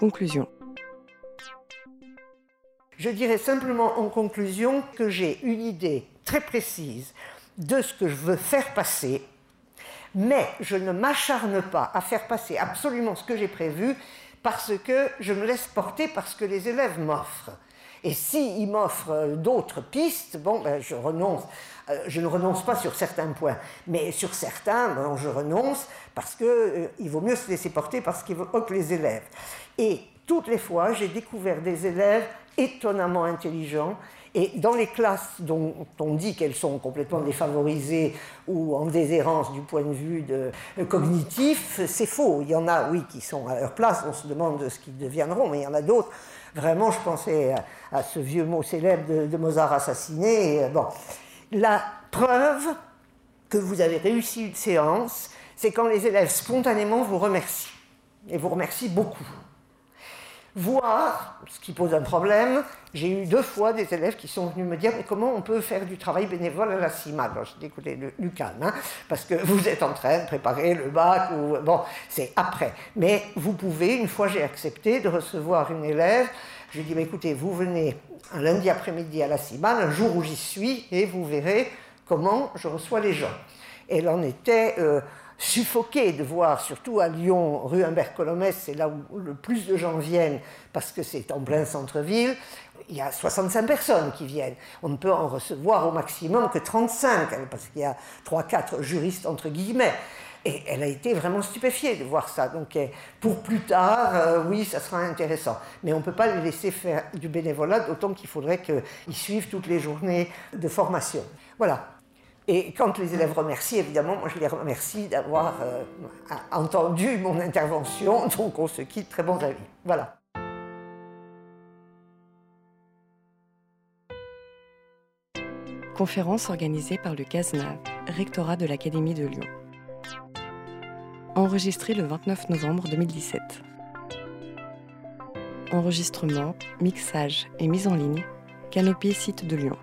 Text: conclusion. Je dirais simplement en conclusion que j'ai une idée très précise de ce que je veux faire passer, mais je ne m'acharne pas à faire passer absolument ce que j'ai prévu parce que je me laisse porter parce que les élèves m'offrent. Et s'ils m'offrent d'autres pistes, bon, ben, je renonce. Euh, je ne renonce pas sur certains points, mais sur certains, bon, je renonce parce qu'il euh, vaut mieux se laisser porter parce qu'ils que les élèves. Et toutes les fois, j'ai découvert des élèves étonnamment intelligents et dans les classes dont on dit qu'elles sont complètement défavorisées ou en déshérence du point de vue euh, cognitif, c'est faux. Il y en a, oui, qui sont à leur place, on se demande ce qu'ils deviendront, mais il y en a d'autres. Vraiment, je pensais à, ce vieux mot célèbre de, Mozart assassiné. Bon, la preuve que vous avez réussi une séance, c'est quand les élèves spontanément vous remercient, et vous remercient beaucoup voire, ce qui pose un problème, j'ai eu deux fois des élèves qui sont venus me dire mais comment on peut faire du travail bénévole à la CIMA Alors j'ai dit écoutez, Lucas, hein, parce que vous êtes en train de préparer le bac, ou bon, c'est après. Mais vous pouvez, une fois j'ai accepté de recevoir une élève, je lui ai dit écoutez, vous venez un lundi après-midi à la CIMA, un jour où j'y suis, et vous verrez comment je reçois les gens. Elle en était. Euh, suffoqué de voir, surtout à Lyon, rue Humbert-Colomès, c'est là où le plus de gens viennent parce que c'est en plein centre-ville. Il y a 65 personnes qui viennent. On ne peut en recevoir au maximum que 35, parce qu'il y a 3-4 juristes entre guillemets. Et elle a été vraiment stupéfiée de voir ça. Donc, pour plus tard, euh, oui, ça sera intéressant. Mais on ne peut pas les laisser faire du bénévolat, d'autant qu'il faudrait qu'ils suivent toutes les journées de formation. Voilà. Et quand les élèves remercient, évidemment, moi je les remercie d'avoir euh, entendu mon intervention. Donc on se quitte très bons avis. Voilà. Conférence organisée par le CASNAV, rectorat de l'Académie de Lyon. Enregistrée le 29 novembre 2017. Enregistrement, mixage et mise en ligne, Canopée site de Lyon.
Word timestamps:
conclusion. 0.00 0.48
Je 2.96 3.10
dirais 3.10 3.36
simplement 3.36 3.98
en 3.98 4.08
conclusion 4.08 4.82
que 4.96 5.10
j'ai 5.10 5.38
une 5.42 5.60
idée 5.60 6.06
très 6.24 6.40
précise 6.40 7.12
de 7.58 7.82
ce 7.82 7.92
que 7.92 8.08
je 8.08 8.14
veux 8.14 8.36
faire 8.36 8.72
passer, 8.72 9.22
mais 10.14 10.46
je 10.60 10.76
ne 10.76 10.92
m'acharne 10.92 11.60
pas 11.60 11.90
à 11.92 12.00
faire 12.00 12.26
passer 12.26 12.56
absolument 12.56 13.14
ce 13.14 13.24
que 13.24 13.36
j'ai 13.36 13.48
prévu 13.48 13.94
parce 14.42 14.72
que 14.78 15.08
je 15.20 15.34
me 15.34 15.44
laisse 15.44 15.66
porter 15.66 16.08
parce 16.08 16.34
que 16.34 16.46
les 16.46 16.66
élèves 16.66 16.98
m'offrent. 16.98 17.52
Et 18.02 18.14
s'ils 18.14 18.70
m'offrent 18.70 19.36
d'autres 19.36 19.82
pistes, 19.82 20.38
bon, 20.38 20.60
ben, 20.60 20.80
je 20.80 20.94
renonce. 20.94 21.42
Euh, 21.90 21.98
je 22.06 22.20
ne 22.20 22.26
renonce 22.26 22.64
pas 22.64 22.76
sur 22.76 22.94
certains 22.94 23.32
points, 23.32 23.56
mais 23.86 24.12
sur 24.12 24.32
certains, 24.34 24.94
bon, 24.94 25.16
je 25.16 25.28
renonce 25.28 25.86
parce 26.14 26.34
qu'il 26.34 26.46
euh, 26.46 26.88
vaut 27.00 27.20
mieux 27.20 27.36
se 27.36 27.50
laisser 27.50 27.70
porter 27.70 28.00
parce 28.00 28.22
qu'ils 28.22 28.36
que 28.62 28.72
les 28.72 28.92
élèves. 28.92 29.24
Et 29.76 30.00
toutes 30.26 30.48
les 30.48 30.58
fois, 30.58 30.92
j'ai 30.92 31.08
découvert 31.08 31.60
des 31.60 31.86
élèves 31.86 32.26
étonnamment 32.56 33.24
intelligents 33.24 33.96
et 34.34 34.52
dans 34.56 34.74
les 34.74 34.86
classes 34.86 35.28
dont 35.40 35.74
on 35.98 36.14
dit 36.14 36.36
qu'elles 36.36 36.54
sont 36.54 36.78
complètement 36.78 37.20
défavorisées 37.20 38.14
ou 38.46 38.76
en 38.76 38.86
déshérence 38.86 39.52
du 39.52 39.60
point 39.60 39.82
de 39.82 39.92
vue 39.92 40.24
euh, 40.30 40.52
cognitif, 40.88 41.80
c'est 41.86 42.06
faux. 42.06 42.40
Il 42.42 42.50
y 42.50 42.54
en 42.54 42.68
a, 42.68 42.90
oui, 42.90 43.02
qui 43.10 43.20
sont 43.20 43.48
à 43.48 43.58
leur 43.58 43.72
place, 43.72 44.04
on 44.08 44.12
se 44.12 44.28
demande 44.28 44.68
ce 44.68 44.78
qu'ils 44.78 44.96
deviendront, 44.96 45.48
mais 45.48 45.60
il 45.60 45.62
y 45.64 45.66
en 45.66 45.74
a 45.74 45.82
d'autres. 45.82 46.10
Vraiment, 46.54 46.90
je 46.92 47.00
pensais 47.00 47.54
à, 47.92 48.02
ce 48.02 48.20
vieux 48.20 48.44
mot 48.44 48.62
célèbre 48.62 49.26
de, 49.28 49.36
Mozart 49.36 49.72
assassiné. 49.72 50.68
Bon, 50.72 50.86
la 51.50 51.82
preuve 52.10 52.68
que 53.48 53.58
vous 53.58 53.80
avez 53.80 53.98
réussi 53.98 54.46
une 54.46 54.54
séance, 54.54 55.30
c'est 55.56 55.72
quand 55.72 55.88
les 55.88 56.06
élèves 56.06 56.30
spontanément 56.30 57.02
vous 57.02 57.18
remercient, 57.18 57.70
et 58.28 58.36
vous 58.36 58.48
remercient 58.48 58.88
beaucoup 58.88 59.26
voire, 60.56 61.40
ce 61.48 61.60
qui 61.60 61.72
pose 61.72 61.94
un 61.94 62.02
problème, 62.02 62.62
j'ai 62.92 63.22
eu 63.22 63.26
deux 63.26 63.42
fois 63.42 63.72
des 63.72 63.92
élèves 63.94 64.16
qui 64.16 64.28
sont 64.28 64.46
venus 64.46 64.66
me 64.66 64.76
dire 64.76 64.92
mais 64.96 65.04
comment 65.04 65.32
on 65.34 65.42
peut 65.42 65.60
faire 65.60 65.86
du 65.86 65.96
travail 65.96 66.26
bénévole 66.26 66.72
à 66.72 66.76
la 66.76 66.90
CIMA 66.90 67.24
Alors 67.24 67.44
j'ai 67.44 67.54
dit 67.60 67.66
écoutez, 67.66 67.98
Lucas, 68.18 68.52
hein, 68.60 68.72
parce 69.08 69.24
que 69.24 69.34
vous 69.34 69.68
êtes 69.68 69.82
en 69.82 69.92
train 69.92 70.20
de 70.20 70.26
préparer 70.26 70.74
le 70.74 70.90
bac, 70.90 71.30
ou 71.32 71.56
bon, 71.62 71.80
c'est 72.08 72.32
après. 72.36 72.72
Mais 72.96 73.22
vous 73.36 73.52
pouvez, 73.52 73.96
une 73.96 74.08
fois 74.08 74.28
j'ai 74.28 74.42
accepté 74.42 75.00
de 75.00 75.08
recevoir 75.08 75.70
une 75.70 75.84
élève, 75.84 76.28
je 76.72 76.80
lui 76.80 76.90
ai 76.90 76.94
dit 76.94 77.00
écoutez, 77.00 77.34
vous 77.34 77.54
venez 77.54 77.96
un 78.32 78.40
lundi 78.40 78.70
après-midi 78.70 79.22
à 79.22 79.26
la 79.26 79.38
CIMA, 79.38 79.76
un 79.76 79.90
jour 79.90 80.16
où 80.16 80.22
j'y 80.22 80.36
suis, 80.36 80.86
et 80.90 81.06
vous 81.06 81.24
verrez 81.24 81.70
comment 82.10 82.50
je 82.56 82.66
reçois 82.66 82.98
les 82.98 83.12
gens. 83.12 83.34
Elle 83.88 84.08
en 84.08 84.20
était. 84.22 84.74
Euh, 84.78 85.00
suffoqué 85.40 86.12
de 86.12 86.22
voir, 86.22 86.60
surtout 86.60 87.00
à 87.00 87.08
Lyon, 87.08 87.66
rue 87.66 87.82
Humbert-Colomès, 87.82 88.54
c'est 88.54 88.74
là 88.74 88.88
où 88.88 89.18
le 89.18 89.32
plus 89.32 89.66
de 89.66 89.74
gens 89.74 89.96
viennent 89.96 90.38
parce 90.70 90.92
que 90.92 91.02
c'est 91.02 91.32
en 91.32 91.40
plein 91.40 91.64
centre-ville. 91.64 92.36
Il 92.90 92.96
y 92.96 93.00
a 93.00 93.10
65 93.10 93.66
personnes 93.66 94.12
qui 94.12 94.26
viennent. 94.26 94.54
On 94.82 94.90
ne 94.90 94.98
peut 94.98 95.10
en 95.10 95.28
recevoir 95.28 95.88
au 95.88 95.92
maximum 95.92 96.50
que 96.50 96.58
35, 96.58 97.48
parce 97.48 97.68
qu'il 97.68 97.80
y 97.80 97.84
a 97.84 97.96
3-4 98.26 98.82
juristes 98.82 99.24
entre 99.24 99.48
guillemets. 99.48 99.94
Et 100.44 100.62
elle 100.66 100.82
a 100.82 100.86
été 100.86 101.14
vraiment 101.14 101.40
stupéfiée 101.40 101.96
de 101.96 102.04
voir 102.04 102.28
ça. 102.28 102.48
Donc, 102.48 102.78
pour 103.20 103.42
plus 103.42 103.60
tard, 103.60 104.10
euh, 104.14 104.44
oui, 104.46 104.64
ça 104.64 104.80
sera 104.80 104.98
intéressant. 104.98 105.58
Mais 105.82 105.92
on 105.94 105.98
ne 105.98 106.02
peut 106.02 106.12
pas 106.12 106.34
les 106.34 106.42
laisser 106.42 106.70
faire 106.70 107.04
du 107.14 107.28
bénévolat, 107.28 107.80
d'autant 107.80 108.12
qu'il 108.12 108.28
faudrait 108.28 108.60
qu'ils 108.60 109.16
suivent 109.16 109.48
toutes 109.48 109.66
les 109.66 109.80
journées 109.80 110.30
de 110.54 110.68
formation. 110.68 111.22
Voilà. 111.58 111.99
Et 112.52 112.72
quand 112.72 112.98
les 112.98 113.14
élèves 113.14 113.32
remercient, 113.32 113.78
évidemment, 113.78 114.16
moi 114.16 114.28
je 114.28 114.40
les 114.40 114.48
remercie 114.48 115.06
d'avoir 115.06 115.54
euh, 115.62 115.84
entendu 116.50 117.16
mon 117.16 117.38
intervention. 117.38 118.26
Donc 118.36 118.58
on 118.58 118.66
se 118.66 118.82
quitte 118.82 119.08
très 119.08 119.22
bons 119.22 119.38
avis. 119.38 119.54
Voilà. 119.84 120.16
Conférence 125.96 126.50
organisée 126.50 126.98
par 126.98 127.14
le 127.14 127.22
CASNAV, 127.22 127.76
rectorat 128.08 128.56
de 128.56 128.66
l'Académie 128.66 129.14
de 129.14 129.26
Lyon. 129.26 129.46
Enregistrée 131.36 131.94
le 131.94 132.02
29 132.02 132.48
novembre 132.48 132.88
2017. 132.90 133.40
Enregistrement, 135.70 136.56
mixage 136.80 137.46
et 137.60 137.68
mise 137.68 137.86
en 137.86 137.94
ligne, 137.94 138.24
Canopée 138.72 139.12
site 139.12 139.46
de 139.46 139.54
Lyon. 139.54 139.76